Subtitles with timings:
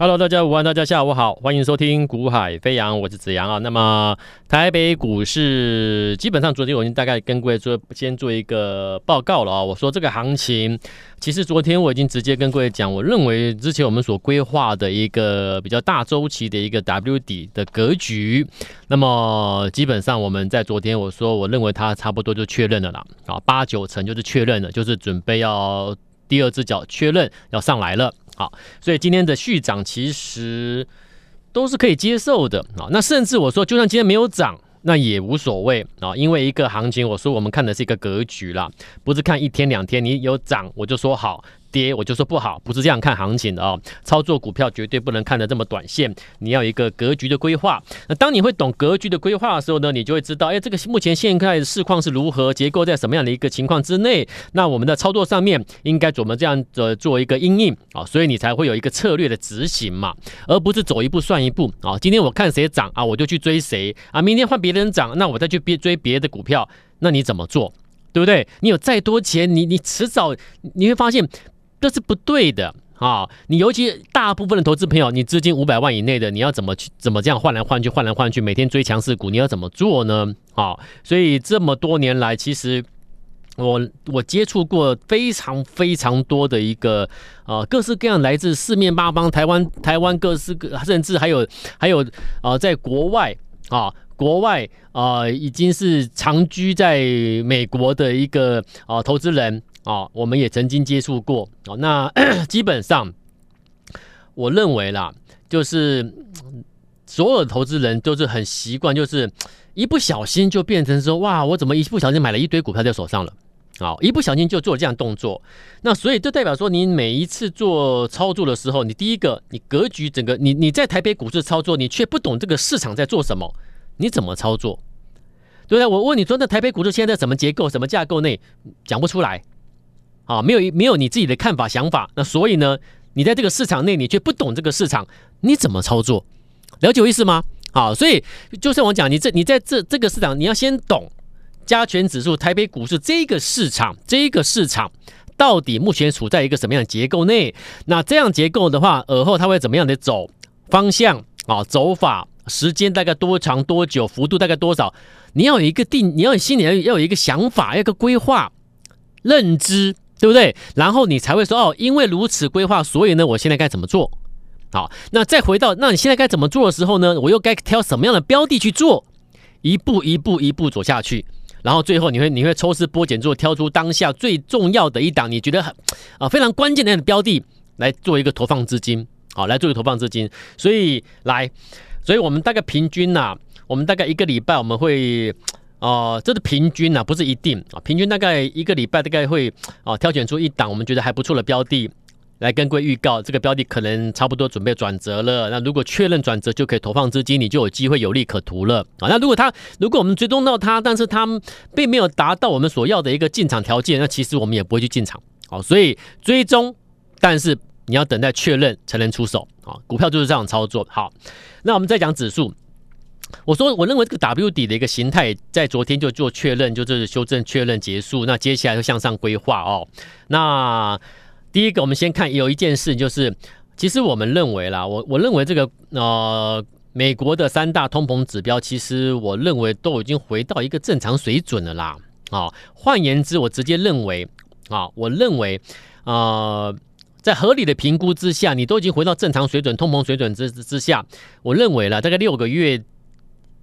[0.00, 3.58] Hello，大家午安，大家下午好，欢迎收听股海飞扬，我是子阳啊。
[3.58, 4.16] 那么
[4.48, 9.62] 台北股市基本上昨天我已经大概跟各位做先做一个报告了啊。
[9.62, 10.78] 我说这个行情，
[11.20, 18.46] 其实昨天我已经直接跟各位讲，我认为之前我们所规划的一个比较大周期的一个 W 底的格局，
[18.88, 25.94] 那么基本上我们在昨天我说我认为它差不多就确认了啦，啊，八九成就是确认了，就是准备要
[26.26, 28.10] 第二只脚确认要上来了。
[28.36, 30.86] 好，所以今天的续涨其实
[31.52, 32.88] 都是可以接受的啊。
[32.90, 38.70] 那甚至我说，就算今天没有涨，那也无所谓啊，因为一个行情，我说我们看的是一个格局啦，
[39.04, 41.44] 不是看一天两天，你有涨我就说好。
[41.70, 43.80] 跌我就说不好，不是这样看行情的哦。
[44.04, 47.82] 操作股票绝对不能看得这么短线，你要有一个格局的规划。
[48.08, 58.04] 那当你会懂格局的规划的时候呢，你就会知道，哎，这个目前现在的市况是如何，结构在什么样的一个情况之内，那我们的操作上面应该怎么这样的做一个因应啊？
[58.04, 60.14] 所以你才会有一个策略的执行嘛，
[60.46, 61.98] 而不是走一步算一步啊。
[61.98, 64.20] 今天我看谁涨啊，我就去追谁啊。
[64.20, 67.72] 明天换别人涨，那我再去别追别的股票，那你怎么做？
[68.12, 68.44] 对不对？
[68.58, 70.34] 你有再多钱，你你迟早
[70.74, 71.28] 你会发现。
[71.80, 73.26] 这是不对的啊！
[73.46, 80.34] 你尤其大部分的投资朋友，你资金五百万以内的，你要怎么去怎么这样换来换去换来换去，每天追强势股，你要怎么做呢？
[80.54, 80.78] 啊！
[81.02, 82.84] 所以这么多年来，其实
[83.56, 87.08] 我我接触过非常非常多的一个
[87.46, 91.46] 呃各式各样来自四面八方，台湾台湾各式各，甚至还有
[91.78, 92.04] 还有
[92.42, 93.34] 呃在国外
[93.70, 96.98] 啊国外啊、呃、已经是长居在
[97.46, 99.62] 美国的一个啊、呃、投资人。
[99.84, 101.76] 啊、哦，我们也曾经接触过哦。
[101.76, 102.12] 那
[102.48, 103.12] 基本上，
[104.34, 105.12] 我认为啦，
[105.48, 106.14] 就是
[107.06, 109.30] 所有投资人都是很习惯，就是
[109.74, 113.32] 一不小心就变成说，哇，我怎么一不小心买了一堆股票在手上了？
[113.78, 115.40] 啊、哦，一不小心就做这样动作。
[115.80, 123.54] 那所以这代表说，你每一次做操作的时候，你第一个，你格局整个，你你在台北股市操作，你却不懂这个市场在做什么，
[123.96, 124.78] 你怎么操作？
[125.66, 125.88] 对啊？
[125.88, 128.38] 我问你说，那台北股市现在在什么结构、什么架构内，
[128.84, 129.42] 讲不出来。
[130.30, 132.78] 啊，没有没有你自己的看法想法，那所以呢，
[133.14, 135.04] 你在这个市场内，你却不懂这个市场，
[135.40, 136.24] 你怎么操作？
[136.78, 137.42] 了解我意思吗？
[137.72, 138.22] 好，所以
[138.60, 141.10] 就像我讲，你这你在这这个市场，你要先懂
[141.66, 144.92] 加权指数、台北股市这个市场，这个市场
[145.36, 147.52] 到底目前处在一个什么样的结构内？
[147.86, 150.30] 那这样结构的话，而后它会怎么样的走
[150.68, 151.64] 方向啊？
[151.64, 154.06] 走法时间大概多长多久？
[154.06, 154.94] 幅度大概多少？
[155.32, 158.52] 你要有一个定，你要心里要要有一个想法，要一个规划
[159.22, 159.96] 认知。
[160.20, 160.54] 对不对？
[160.74, 164.10] 然后你才会说哦，因为如此规划，所以呢，我现在该怎么做？
[164.70, 167.18] 好，那再回到，那你现在该怎么做的时候呢？
[167.22, 169.04] 我又该挑什么样的标的去做？
[169.62, 171.24] 一步一步一步走下去，
[171.62, 175.74] 然后最后你会你会抽丝剥茧，做挑出当下最重要的一档，你觉得很
[176.18, 177.42] 啊非常关键的标的
[177.78, 180.30] 来做一个投放资金，好，来做一个投放资金。
[180.56, 181.50] 所以来，
[182.04, 183.34] 所以我们大概平均呐、
[183.66, 185.34] 我们大概一个礼拜我们会。
[185.80, 187.80] 哦、这是平均、啊，不是一定啊。
[187.80, 189.52] 平均大概一个礼拜大概会
[189.82, 191.90] 啊、挑选出一档我们觉得还不错的标的
[192.38, 195.50] 来跟各位预告，这个标的可能差不多准备转折了。
[195.50, 199.08] 那如果确认转折就可以投放资金，你就有机会有利可图了啊。
[199.08, 201.26] 那如果它如果我们追踪到它，但是它
[201.74, 205.22] 并没有达到我们所要的一个进场条件，那其实我们也不会去进场。
[205.48, 206.74] 好，所以追踪，
[207.20, 209.76] 但是你要等待确认才能出手啊。
[209.86, 210.86] 股票就是这样操作。
[210.88, 211.12] 好，
[211.62, 212.54] 那我们再讲指数。
[213.44, 218.26] 我说，我认为这个 W 底的一个形态，在昨天就做确认，就是修正确认结束。
[218.26, 219.86] 那接下来就向上规划哦。
[220.28, 220.98] 那
[221.52, 223.34] 第一个，我们先看有一件事，就是
[223.76, 231.96] 其实我们认为啦，我我认为这个呃，美国的三大通膨指标，其实我认为都已经回到一个正常水准了啦。
[232.30, 234.28] 啊，换言之，我直接认为
[234.68, 235.60] 啊，我认为
[236.04, 236.74] 呃，
[237.20, 241.04] 在合理的评估之下，你都已经回到正常水准、通膨水准之之下，
[241.42, 242.82] 我认为了大概六个月。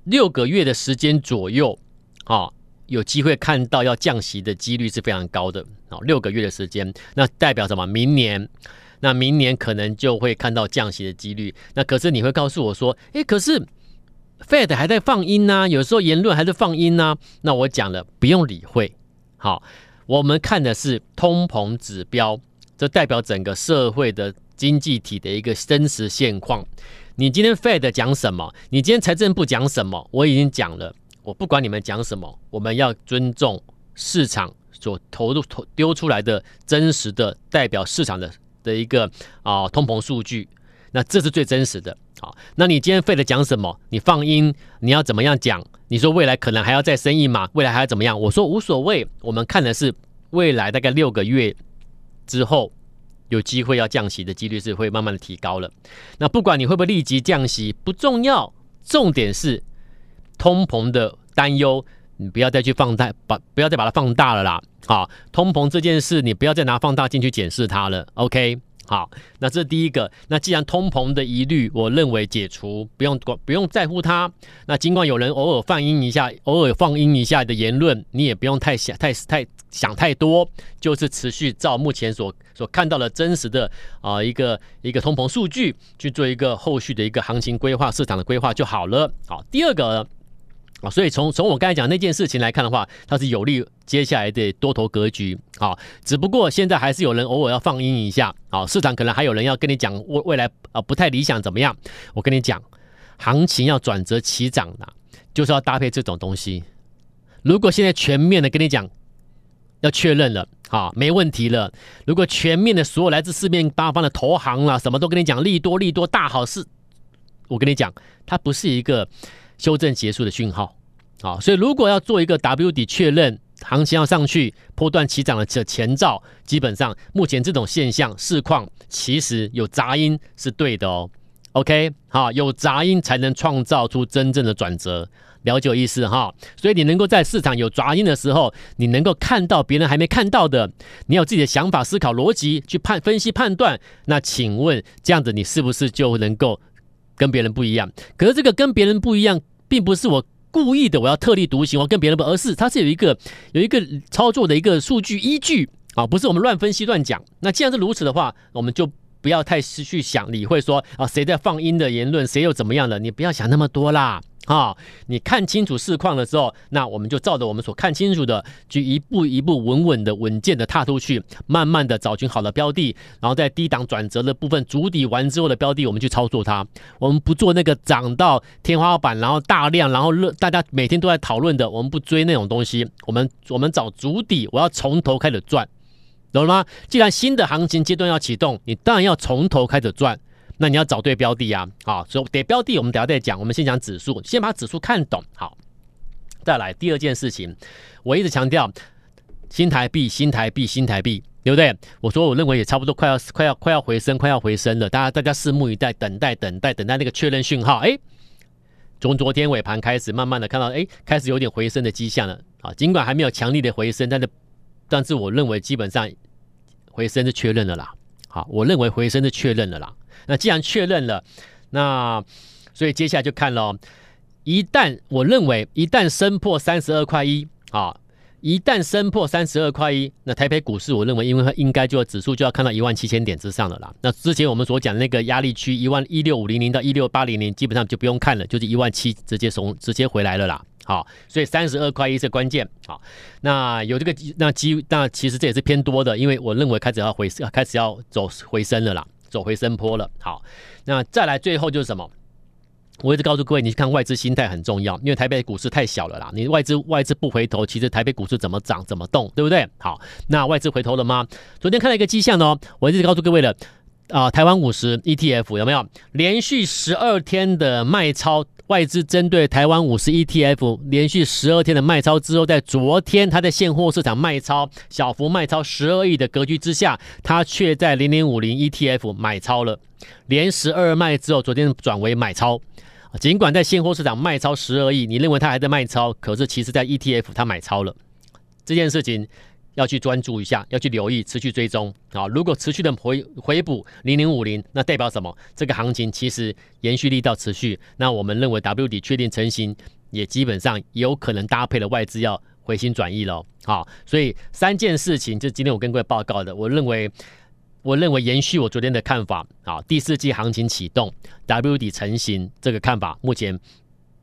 [0.07, 1.78] 六个月的时间左右，
[2.23, 2.50] 啊，
[2.85, 5.97] 有机会看到要降息的几率是非常高的啊。
[6.01, 7.85] 六个月的时间，那代表什么？
[7.85, 8.47] 明年，
[9.01, 11.53] 那明年可能就会看到降息的几率。
[11.73, 13.61] 那可是你会告诉我说，诶，可是
[14.47, 17.17] Fed 还在放鹰呢，有时候言论还是放鹰呢。
[17.41, 18.96] 那我讲了，不用理会。
[19.35, 19.61] 好，
[20.05, 22.40] 我们看的是通膨指标，
[22.78, 26.66] 这代表整个社会的经济体的一个真实现况。
[27.19, 28.53] 你今天 Fed 讲什么？
[28.69, 30.08] 你今天财政部讲什么？
[30.11, 30.93] 我已经讲了，
[31.23, 33.59] 我不管你们讲什么，我们要尊重
[33.96, 38.31] 市场所投入、投丢出来的真实的代表市场的
[38.61, 39.09] 的一个
[39.41, 40.47] 啊、通膨数据，
[40.91, 41.97] 那这是最真实的。
[42.19, 43.79] 好，那你今天 Fed 讲什么？
[43.90, 45.66] 你放鹰，你要怎么样讲？
[45.87, 48.22] 你说未来可能还要再升一码，未来还要怎么样？
[48.22, 49.91] 我说无所谓，我们看的是
[50.29, 51.55] 未来大概六个月
[52.28, 52.72] 之后
[53.29, 55.72] 有机会要降息的几率是会慢慢的提高了。
[56.18, 58.53] 那不管你会不会立即降息不重要，
[58.84, 59.64] 重点是
[60.38, 61.85] 通膨的担忧，
[62.18, 64.62] 你不要再去放大，把不要再把它放大了啦。
[64.88, 68.08] 啊，通膨这件事你不要再拿放大镜去检视它了。
[68.14, 68.59] OK。
[68.87, 70.09] 好，那这是第一个。
[70.29, 74.31] 那既然通膨的疑虑，我认为解除，不用管，不用在乎它。
[74.66, 80.49] 那尽管有人偶尔放音一下，偶尔放音一下的言论，你也不用太想、太太想太多，
[80.79, 83.69] 就是持续照目前所所看到的真实的
[83.99, 89.11] 啊、一个一个通膨数据去做一个后续的一个行情规划、市场的规划就好了。
[89.28, 90.07] 好，第二个。
[90.81, 95.35] 啊，所以从从我刚才讲那件事情来看的话，它是有利接下来的多头格局。
[95.57, 95.75] 啊，
[96.05, 98.35] 只不过现在还是有人偶尔要放鹰一下。
[98.49, 101.75] 啊，市场可能还有人要跟你讲未未来啊不太理想怎么样？
[102.13, 102.61] 我跟你讲，
[103.17, 104.87] 行情要转折起涨的，
[105.34, 106.63] 就是要搭配这种东西。
[107.41, 108.87] 如果现在全面的跟你讲
[109.79, 111.73] 要确认了，好，没问题了。
[112.05, 116.63] 如果全面的所有来自四面八方的投行啦，什么都跟你讲利多利多大好事，
[117.47, 117.91] 我跟你讲，
[118.25, 119.07] 它不是一个。
[119.57, 120.75] 修正结束的讯号，
[121.19, 131.09] 好，所以如果要做一个 W 底确认，行情要上去，波段起涨的前兆，基本上目前这种现象市况其实有杂音是对的哦。
[131.54, 135.09] OK，好，有杂音才能创造出真正的转折，
[135.44, 136.34] 了解意思哈。
[136.56, 140.72] 所以你能够在市场有杂音的时候，你能够看到别人还没看到的，
[141.08, 146.59] 你有自己的想法、思考、逻辑去判分析、判断，那请问这样子你是不是就能够？
[147.20, 153.17] 跟别人不一样，可是这个跟别人不一样，并不是我故意的，我要特立独行，我跟别人不，而是它是有一个
[153.52, 157.23] 有一个操作的一个数据依据啊，不是我们乱分析乱讲。
[157.40, 158.90] 那既然是如此的话，我们就
[159.22, 162.99] 不要太失去想理会说啊，谁在放音的言论，谁又怎么样了？
[162.99, 164.22] 你不要想那么多啦。
[164.47, 164.76] 啊、
[165.08, 176.66] 你看清楚市况的时候，那我们就照着我们所看清楚的，去一步一步稳稳的、稳健的踏出去，慢慢的找寻好的标的，然后在低档转折的部分筑底完之后的标的，我们去操作它。
[176.97, 182.88] 我们不做那个涨到天花板，然后大量，然后热，大家每天都在讨论的，我们不追那种东西。
[183.05, 185.67] 我们我们找足底，我要从头开始赚，
[186.32, 186.66] 懂了吗？
[186.88, 190.17] 既然新的行情阶段要启动，你当然要从头开始赚。
[190.58, 193.40] 那你要找对标的啊，好，所以得标的，我们等下再讲。
[193.40, 195.24] 我们先讲指数，先把指数看懂。
[195.36, 195.56] 好，
[196.44, 197.56] 再来第二件事情，
[198.04, 198.72] 我一直强调
[199.50, 201.76] 新台币，新台币，新台币，对不对？
[202.02, 204.90] 我说我认为也差不多快要快要快要回升，快要回升了。
[204.90, 207.78] 大家大家拭目以待，等待等待等待那个确认讯号。
[207.78, 207.98] 哎，
[209.00, 212.40] 从昨天尾盘开始，慢慢的看到，哎，开始有点回升的迹象了。
[212.62, 214.28] 啊，尽管还没有强力的回升，但是
[214.90, 216.09] 但是我认为基本上
[216.90, 217.94] 回升是确认了啦。
[218.28, 219.94] 好，我认为回升是确认了啦。
[220.25, 221.23] 那既然确认了，
[221.69, 222.23] 那
[222.73, 223.78] 所以接下来就看了，
[224.43, 227.96] 一旦我认为一旦升破三十二块一啊，
[228.41, 233.93] 一旦升破三十二块一，那台北股市我认为，因为它应该就指数就要看到一万七千点之上了啦。
[234.02, 240.63] 那之前我们所讲那个压力区一万一六五零零到一六八零零，基本上就不用看了，就是一万七直接从直接回来了啦。
[240.85, 242.66] 好，所以三十二块一是关键。
[242.85, 243.02] 好，
[243.41, 249.05] 那有这个那机那其实这也是偏多的，因为我认为开始要回开始要走回升了啦。
[249.29, 250.41] 走回升坡了，好，
[250.85, 252.09] 那再来最后就是什么？
[253.03, 259.68] 我一直告诉各位，你看外资心态很重要，因为台北股市太小了啦，你外资外资不回头，其实台北股市怎么涨怎么动，对不对？
[259.77, 261.27] 好，那外资回头了吗？
[261.60, 263.56] 昨天看到一个迹象哦，我一直告诉各位了。
[264.10, 268.46] 啊、台湾股市 ETF 有没有连续十二天的卖超？
[268.68, 279.80] 外资针对台湾五十 ETF 连续十二天的卖超之后，在昨天他在现货市场卖超小幅卖超十二亿的格局之下，他却在零零五零 ETF 买超了，
[280.26, 282.60] 连十二卖之后，昨天转为买超。
[283.22, 287.96] 尽管在现货市场卖超十二亿，你认为他还在卖超，可是其实在 ETF 他买超了
[288.66, 289.28] 这件事情。
[289.77, 292.27] 要去专注一下，要去留意，持续追踪啊！
[292.27, 295.36] 如果持续的回回补零零五零，那代表什么？
[295.55, 297.79] 这个行情其实延续力道持续。
[297.98, 299.75] 那我们认为 W 底确定成型，
[300.10, 303.46] 也基本上有可能搭配了外资要回心转意喽。
[303.65, 307.12] 好，所以三件事情，就今天我跟各位报告的，我认为，
[307.84, 311.13] 我认为延续我昨天的看法啊，第四季行情启动
[311.46, 313.60] ，W 底成型这个看法，目前。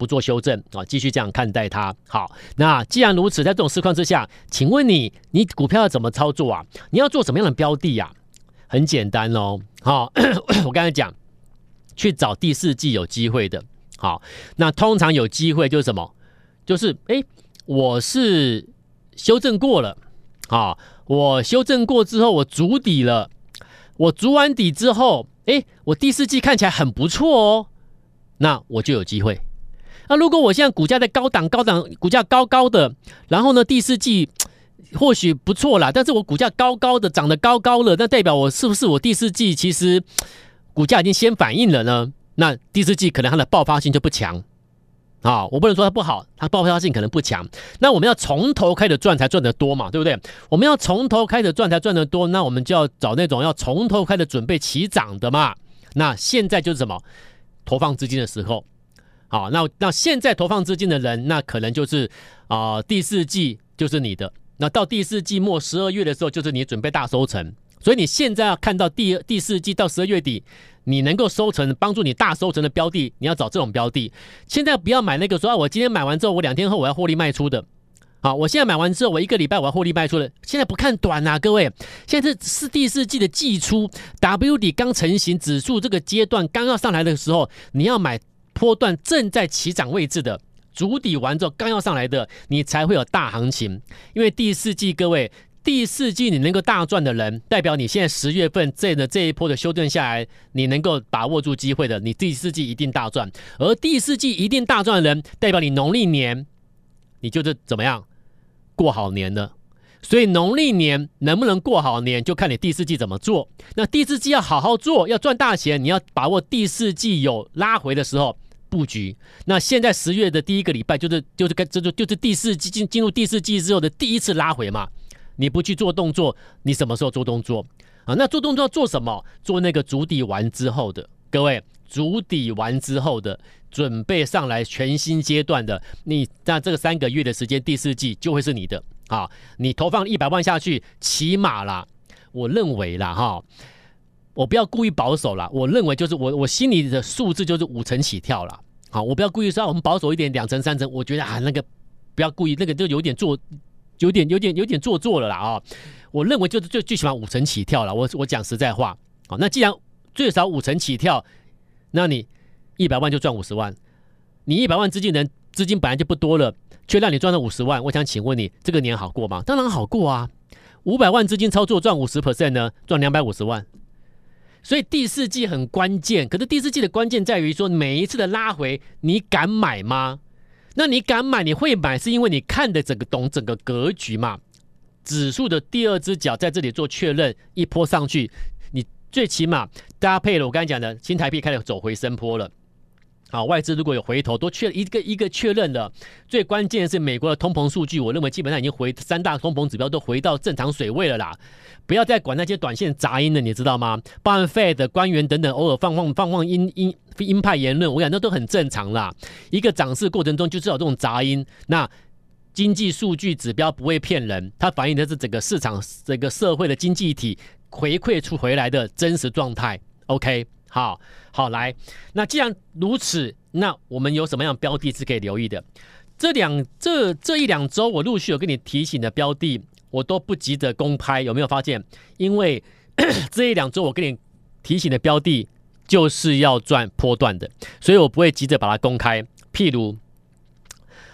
[0.04, 1.94] 不做修正啊，继续这样看待它。
[2.06, 6.62] 好，那既然如此，在这种市况之下，请问你，你股票要怎么操作啊？
[6.90, 8.12] 你要做什么样的标的呀？
[8.68, 9.58] 很简单哦。
[9.80, 10.12] 好，
[10.66, 11.14] 我刚才讲，
[11.96, 13.64] 去找第四季有机会的。
[13.96, 14.20] 好，
[14.56, 16.14] 那通常有机会就是什么？
[16.66, 17.24] 就是哎，
[17.64, 18.68] 我是
[19.16, 19.96] 修正过了。
[20.48, 23.30] 好，我修正过之后，我筑底了。
[23.96, 27.66] 我筑完底之后，哎，我第四季看起来很不错哦。
[28.38, 29.40] 那我就有机会。
[30.08, 32.94] 那如果我现在股价在高档高档，股价高高的，
[33.28, 34.28] 然后呢，第四季
[34.94, 40.02] 或许不错啦，但是我股价高高的涨得高高了，那代表我是不是我第四季其实
[40.72, 42.12] 股价已经先反应了呢？
[42.36, 44.42] 那第四季可能它的爆发性就不强
[45.22, 47.48] 啊，我不能说它不好，它爆发性可能不强。
[47.80, 50.16] 那我们要从头开始赚才赚得多嘛，对不对？
[50.48, 55.54] 我们要从头开始赚才赚得多，那我们就要找那种要从头开始准备起涨的嘛。
[55.94, 57.00] 那现在就是什么？
[57.64, 58.64] 投放资金的时候。
[59.28, 62.08] 好，那那现在投放资金的人，那可能就是
[62.46, 64.32] 啊、第四季就是你的。
[64.58, 67.52] 那到第四季末十二月的时候，就是你准备大收成。
[67.80, 70.42] 所以你现在要看到第第四季到十二月底，
[70.84, 74.12] 你能够收成，帮助你大收成的标的，你要找这种标的。
[74.46, 77.64] 现在不要买那个说啊，我今天买完之后，我两天后我要获利卖出的。
[78.22, 80.30] 好，我现在买完之后，我一个礼拜我要获利卖出的。
[80.42, 81.70] 现在不看短啊，各位，
[82.06, 83.90] 现在是是第四季的季初
[84.20, 88.20] ，W 底刚成型，指数这个阶段刚要上来的时候，你要买。
[88.54, 90.40] 波段正在起涨位置的，
[90.72, 93.82] 筑底完之后刚要上来的，你才会有大行情。
[94.14, 95.30] 因为第四季各位，
[95.62, 103.30] 第四季你能够大赚的人，代表你现在十月份这的这一波的修正下来，你能够把握住机会的，你第四季一定大赚。
[103.58, 106.46] 而第四季一定大赚的人，代表你农历年
[107.20, 108.04] 你就是怎么样
[108.74, 109.52] 过好年了。
[110.02, 113.48] 所以农历年能不能过好年，就看你第四季怎么做。
[113.74, 118.36] 那第四季要好好做，要赚大钱，你要把握第四季有拉回的时候。
[118.74, 124.88] 布局，那现在十月的第一个礼拜就是就是跟这就就是第四季进进入第四季之后的第一次拉回嘛，
[125.36, 127.64] 你不去做动作，你什么时候做动作
[128.04, 128.14] 啊？
[128.14, 129.24] 那做动作做什么？
[129.44, 133.38] 做那个足底完之后的，各位足底完之后的
[133.70, 139.30] 准备上来全新阶段的，你那这个三个月的时间，第四季就会是你的啊！
[139.58, 141.86] 你投放一百万下去，起码啦，
[142.32, 143.40] 我认为啦哈。
[144.34, 148.60] 我不要故意保守了，我认为就是我我心里的数字就是五成起跳了。
[148.90, 151.64] 好，我不要故意说我们保守一点，两成三成，我觉得啊那个
[152.14, 153.38] 不要故意，那个就有点做，
[153.98, 155.62] 有点有点有点做作了啦啊！
[156.10, 157.94] 我认为就是最最起码五成起跳了。
[157.94, 158.96] 我我讲实在话，
[159.28, 159.72] 好，那既然
[160.14, 161.24] 最少五成起跳，
[161.92, 162.26] 那你
[162.76, 163.74] 一百万就赚五十万，
[164.44, 166.54] 你一百万资金人资金本来就不多了，
[166.86, 169.42] 却让你赚了五十万，我想请问你这个年好过吗？
[169.46, 170.28] 当然好过啊！
[170.84, 173.64] 五百万资金操作赚五十 percent 呢，赚两百五十万。
[174.64, 180.18] 所以第四季很关键，可是第四季的关键在于说，每一次的拉回，你敢买吗？
[180.74, 184.40] 那你敢买，你会买，是因为你看的整个懂整个格局嘛？
[185.04, 188.30] 指数的第二只脚在这里做确认，一波上去，
[188.72, 189.68] 你最起码
[189.98, 192.50] 搭配了我刚才讲的新台币开始走回升坡了。
[193.34, 195.90] 啊，外资如果有回头，都确一个一个确认了。
[196.28, 201.36] 最关键是美国的通膨数据，我认为基本上已经回三大通膨指标都回到正常水位了啦。
[201.86, 204.00] 不要再管那些短线杂音了，你知道吗？
[204.22, 209.12] 包含 Fed 的官员等等，偶尔放放放放鹰鹰鹰派言论，我讲那都很正常啦。
[209.50, 211.90] 一个涨势过程中就是有这种杂音，那
[212.52, 217.36] 经济数据指标不会骗人，它反映的是整个市场、整个社会的经济体
[217.68, 219.80] 回馈出回来的真实状态。
[220.06, 220.46] OK。
[220.74, 221.00] 好
[221.30, 221.72] 好来，
[222.14, 225.62] 那既然如此，那我们有什么样标的是可以留意的？
[226.18, 231.84] 这两这这一两周，我陆续有跟你提醒的标的，我都不急着公开，有没有发现？
[232.16, 232.60] 因为
[233.30, 234.18] 这一两周我跟你
[234.64, 235.46] 提醒的标的，
[235.86, 237.48] 就是要赚波段的，
[237.80, 239.24] 所以我不会急着把它公开。
[239.52, 239.96] 譬如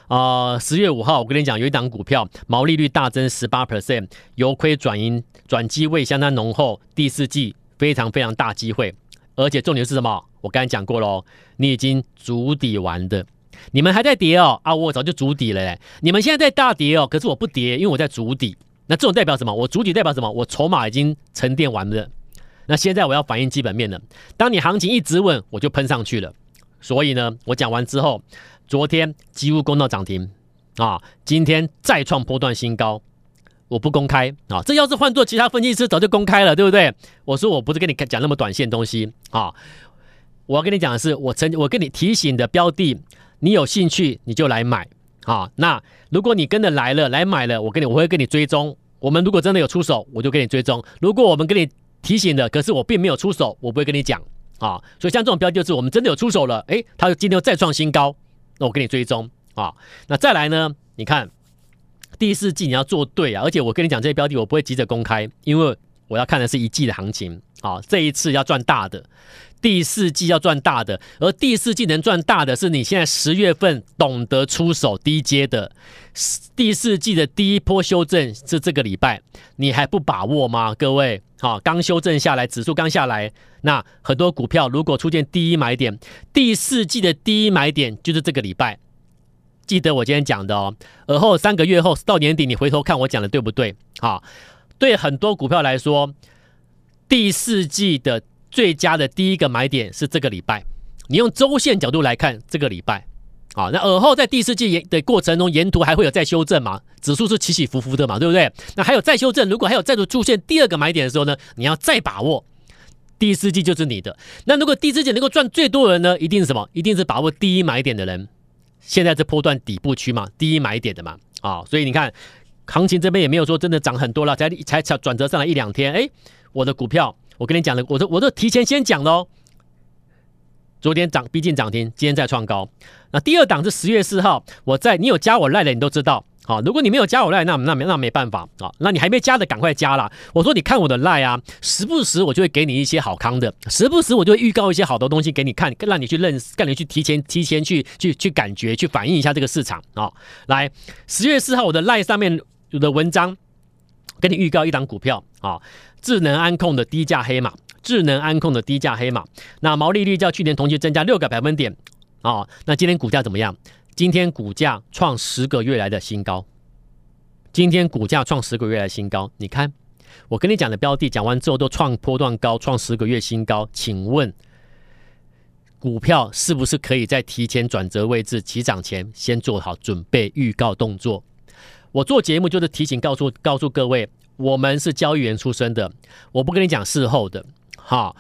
[0.08, 8.94] 啊，十月五号，我跟你讲，有一档股票毛利率大增十八 percent，由亏转盈，转机味相当浓厚，第四季非常非常大机会。
[9.36, 10.24] 而且重点是什么？
[10.40, 11.24] 我刚才讲过喽，
[11.56, 13.26] 你已经筑底完的，
[13.72, 14.74] 你们还在跌哦啊！
[14.74, 18.56] 我早就筑底了嘞，你们现在在大跌哦，可是我不跌，因为我在筑底。
[18.86, 19.54] 那这种代表什么？
[19.54, 20.30] 我筑底代表什么？
[20.30, 22.08] 我筹码已经沉淀完了。
[22.66, 24.00] 那现在我要反映基本面了。
[24.36, 26.32] 当你行情一直稳，我就喷上去了。
[26.80, 28.22] 所以呢，我讲完之后，
[28.66, 30.30] 昨天几乎攻到涨停
[30.76, 33.02] 啊，今天再创波段新高。
[33.70, 36.92] 我不公开啊，这要是换做其他分析师，早就公开了，对不对？
[37.24, 39.54] 我说我不是跟你讲那么短线东西啊，
[40.46, 42.98] 我要跟你讲的是，我曾我跟你提醒的标的，
[43.38, 44.88] 你有兴趣你就来买
[45.24, 45.48] 啊。
[45.54, 48.76] 那如果你跟着来了，来买了，我跟你我会跟你追踪。
[48.98, 51.68] 我们如果真的有出手，我就跟你追踪；如果我们跟你
[52.02, 54.20] 提醒的，可是我并没有出手，我不会跟你讲
[54.58, 54.82] 啊。
[54.98, 58.16] 所以像这种标的，就是我们真的有出手了，诶，它今天又再创新高，
[58.58, 59.72] 那我跟你追踪啊。
[60.08, 60.74] 那再来呢？
[60.96, 61.30] 你看。
[62.20, 65.74] 第四季你要做对啊，而且我跟你讲这些标的，我不会急着公开，因为
[66.06, 67.80] 我要看的是一季的行情好。
[67.80, 69.02] 这一次要赚大的，
[69.62, 75.72] 第四季要赚大的，而第四季能赚大的是你现在十月份懂得出手低阶的。
[76.54, 79.22] 第四季的第一波修正是这个礼拜，
[79.56, 80.74] 你还不把握吗？
[80.74, 85.98] 各位，好，刚修正下来，指数刚下来，那很多股票如果出现第一买点，
[86.34, 88.78] 第四季的第一买点就是这个礼拜。
[89.70, 90.74] 记得我今天讲的哦。
[91.06, 93.76] 而后三个月后到年底，你回头看我讲的对不对？
[94.00, 94.20] 好，
[94.78, 96.12] 对很多股票来说，
[97.08, 100.64] 第四季的最佳的第一个买点是这个礼拜。
[101.06, 103.06] 你用周线角度来看，这个礼拜。
[103.54, 106.80] 好，那而后在第四季沿的过程中，沿途还会有再修正嘛？
[107.00, 108.52] 指数是起起伏伏的嘛，对不对？
[108.74, 112.44] 那还有再修正，如果还有再度出现第二个买点的时候呢，你要再把握。
[113.20, 114.16] 第四季就是你的。
[114.46, 116.68] 那如果第四季能够赚最多的人呢，一定是什么？
[116.72, 118.28] 一定是把握第一买点的人。
[118.80, 122.12] 现在这波段底部区嘛，第一买点的嘛，啊，所以你看，
[122.66, 126.08] 行情这边也没有说真的涨很多了，才才才转折上来一两天，哎，
[126.52, 129.28] 我的股票，我跟你讲的，我都我都提前先讲喽。
[130.80, 132.70] 昨天涨，逼近涨停，今天再创高。
[133.10, 136.24] 那第二档是十月四号，我在你有加我赖的，你都知道。
[136.50, 138.68] 啊，如果你没有加我赖，那那没那没办法啊。
[138.78, 140.10] 那你还没加的，赶快加啦。
[140.32, 150.10] 我说你看我的赖啊，时不时我就会给你一些好康的，时不时我就会预告一些好的东西给你看，让你去认识，让你去提前提前去去去感觉，去反映一下这个市场啊。
[150.46, 150.68] 来，
[151.06, 152.40] 十月四号我的赖上面
[152.70, 153.36] 有的文章，
[154.20, 155.60] 给你预告一档股票啊，
[156.02, 157.52] 智能安控的低价黑马。
[157.82, 159.24] 智能安控的低价黑马，
[159.60, 161.74] 那毛利率较去年同期增加六个百分点
[162.20, 162.46] 啊。
[162.66, 163.56] 那今天股价怎么样？
[163.94, 166.46] 今天股价创十个月来的新高。
[167.52, 169.30] 今天股价创十个月来新高。
[169.36, 169.72] 你看，
[170.28, 173.68] 我跟你讲的标的讲完之后都创波段高，创十个月新高。
[173.72, 174.32] 请问，
[175.78, 181.22] 股票是不是可以在提前转折位置起涨前先做好准备预告动作？
[181.92, 185.92] 我做节目就是提醒告诉告诉各位，我们是交易员出身的，
[186.32, 187.44] 我不跟你讲事后的。
[187.76, 188.14] 哈，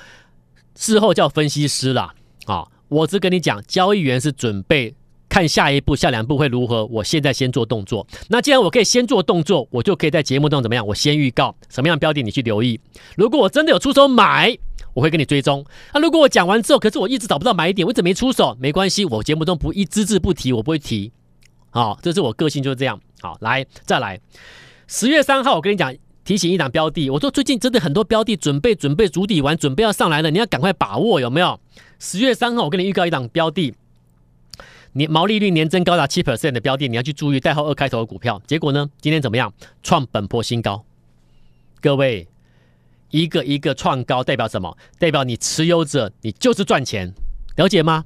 [0.74, 2.14] 事后叫分析师啦。
[2.46, 4.94] 啊，我只跟你讲，交易员是准备
[5.30, 6.84] 看下一步、下两步会如何。
[6.86, 8.06] 我现在先做动作。
[8.28, 10.86] 那既然我可以先做动作，我就可以在节目中怎么样？
[10.86, 12.78] 我先预告什么样的标的，你去留意。
[13.16, 14.54] 如果我真的有出手买，
[14.92, 15.64] 我会跟你追踪。
[15.94, 21.12] 那如果我讲完之后，可是我一直找不到买点，我一直没出手，没关系，我节目中不一只字不提，我不会提。
[21.70, 23.00] 好，这是我个性就是这样。
[23.20, 24.20] 好，来再来，
[24.88, 25.94] 十月三号，我跟你讲。
[26.22, 31.58] 提醒一档标的，我说最近真的很多标的准备准备筑底完，准备要上来了，你要赶快把握，有没有？
[31.98, 33.74] 十月三号我跟你预告一档标的，
[34.92, 38.40] 年毛利率年增高达七 percent 的标的，你要去注意代号二开头的股票。
[38.46, 39.52] 结果呢，今天怎么样？
[39.82, 40.84] 创本波新高。
[41.80, 42.28] 各位，
[43.10, 44.76] 一个一个创高代表什么？
[44.98, 47.12] 代表你持有者你就是赚钱，
[47.56, 48.04] 了解吗？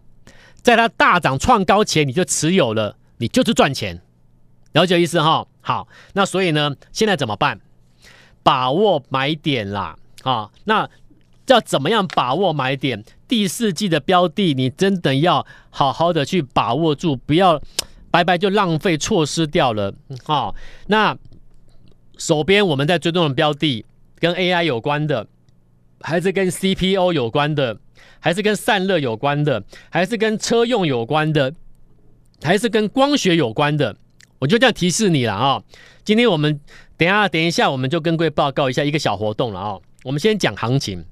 [0.62, 4.01] 在它大涨创高前你就持有了，你就是赚钱，
[4.73, 5.47] 了解意思哈？
[5.61, 7.61] 好，那所以呢，现在怎么办？
[8.42, 10.88] 把握买点啦，啊，那
[11.46, 13.04] 要怎么样把握买点？
[13.28, 17.61] 第四季的标的，你真的要好好的去把握住，不要
[18.11, 19.94] 白白就浪费错失掉了，
[20.26, 20.54] 啊，
[20.87, 21.16] 那
[22.16, 23.85] 手边我们在追踪的标的，
[24.18, 25.26] 跟 AI 有关的，
[26.00, 27.78] 还是跟 CPO 有关的，
[28.20, 31.54] 还是跟散热有关的，还是跟车用有关的，
[32.42, 33.96] 还是跟光学有关的，
[34.38, 35.62] 我就这样提示你了啊，
[36.04, 36.61] 今天我们。
[36.96, 39.83] 等下，等一下，我们就跟各位报告一下一个小活动了啊、哦！
[40.04, 41.04] 我们先讲行情，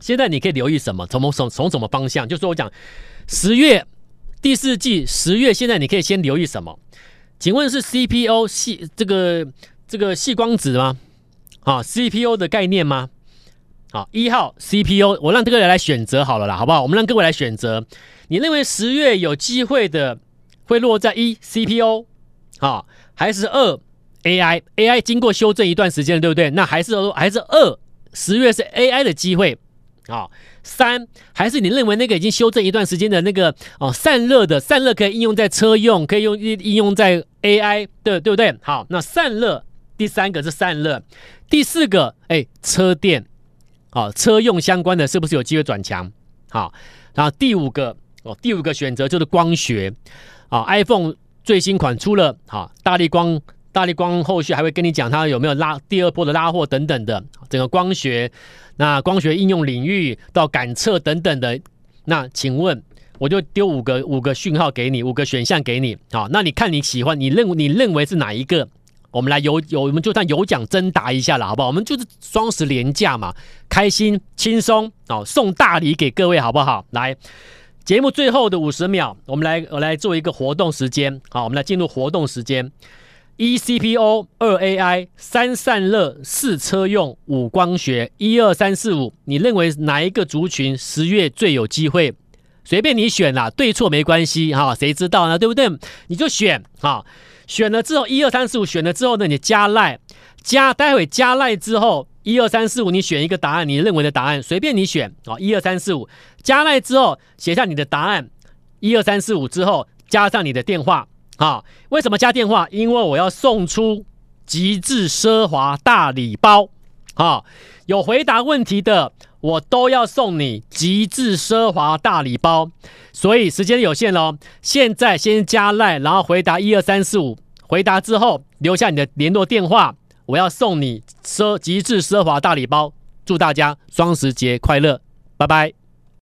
[0.00, 1.06] 现在你可以留意什么？
[1.06, 2.28] 从从从什么方向？
[2.28, 2.70] 就是我讲
[3.26, 3.84] 十月
[4.40, 6.78] 第四季十月，现在你可以先留意什么？
[7.38, 9.46] 请问是 CPO 细这个
[9.86, 10.96] 这个细光子吗？
[11.60, 13.10] 啊，CPO 的概念吗？
[13.90, 16.82] 好，一号 CPO，我让各位来选择好了啦，好不好？
[16.82, 17.84] 我们让各位来选择，
[18.28, 20.18] 你认为十月有机会的
[20.64, 22.06] 会落在一 CPO
[22.58, 22.84] 啊，
[23.14, 23.78] 还是二
[24.24, 26.50] ？AI AI 经过修正一段时间，对不对？
[26.50, 27.78] 那还是还是二
[28.12, 29.56] 十月是 AI 的机会
[30.08, 30.28] 啊。
[30.62, 38.54] 三还是你认为那个已经修正一段时间的那个哦，散热的散热可以应用在车用，可以用应应用在 AI 对对不对？
[38.60, 39.64] 好，那散热
[39.96, 41.02] 第三个是散热，
[41.48, 43.24] 第四个哎车电
[43.90, 46.10] 啊车用相关的是不是有机会转强？
[46.50, 46.72] 好，
[47.14, 49.94] 然后第五个哦第五个选择就是光学
[50.48, 53.40] 啊，iPhone 最新款出了好，大力光。
[53.70, 58.30] 大力光后续还会跟你讲它有没有拉第二波的拉货等等的，整个光学，
[58.76, 61.60] 那光学应用领域到感测等等的，
[62.06, 62.82] 那请问
[63.18, 68.68] 我就丢五个五个讯号给你，五个选项给你，好，那你看你喜欢，你认你认为是哪一个？
[69.10, 71.68] 我们来有有我们就算有奖征答一下了，好不好？
[71.68, 73.34] 我们就是双十连假嘛，
[73.68, 76.84] 开心轻松哦，送大礼给各位好不好？
[76.90, 77.16] 来，
[77.84, 82.70] 节目最后的五十秒，我们来我来做一个活动时间，好，我们来进入活动时间。
[83.38, 92.12] 一 CPO，二 AI，三散热，四车用，五光学，一二三四五，你认为哪一个族群十月最有机会？
[92.64, 95.38] 随便你选啦，对错没关系哈，谁知道呢？
[95.38, 95.68] 对不对？
[96.08, 97.06] 你就选哈，
[97.46, 100.00] 选了之后一二三四五，选了之后呢，你加赖
[100.42, 106.08] 加，待会加赖之后一二三四五，你选一个答案，你认为的答案随便你选啊，一二三四五
[106.42, 108.28] 加赖之后写下你的答案，
[108.80, 111.06] 一二三四五之后加上你的电话。
[111.38, 112.68] 啊，为什么加电话？
[112.70, 114.04] 因为我要送出
[114.46, 116.68] 极致奢华大礼包
[117.14, 117.42] 啊！
[117.86, 122.70] 有回答问题的，我都要送你极致奢华大礼包。
[123.12, 129.94] 所以时间有限喽，现在先加赖，然后回答一二三四五，回答之后留下你的联络电话，
[130.26, 132.92] 我要送你奢极致奢华大礼包。
[133.24, 135.00] 祝大家双十节快乐，
[135.36, 135.87] 拜拜。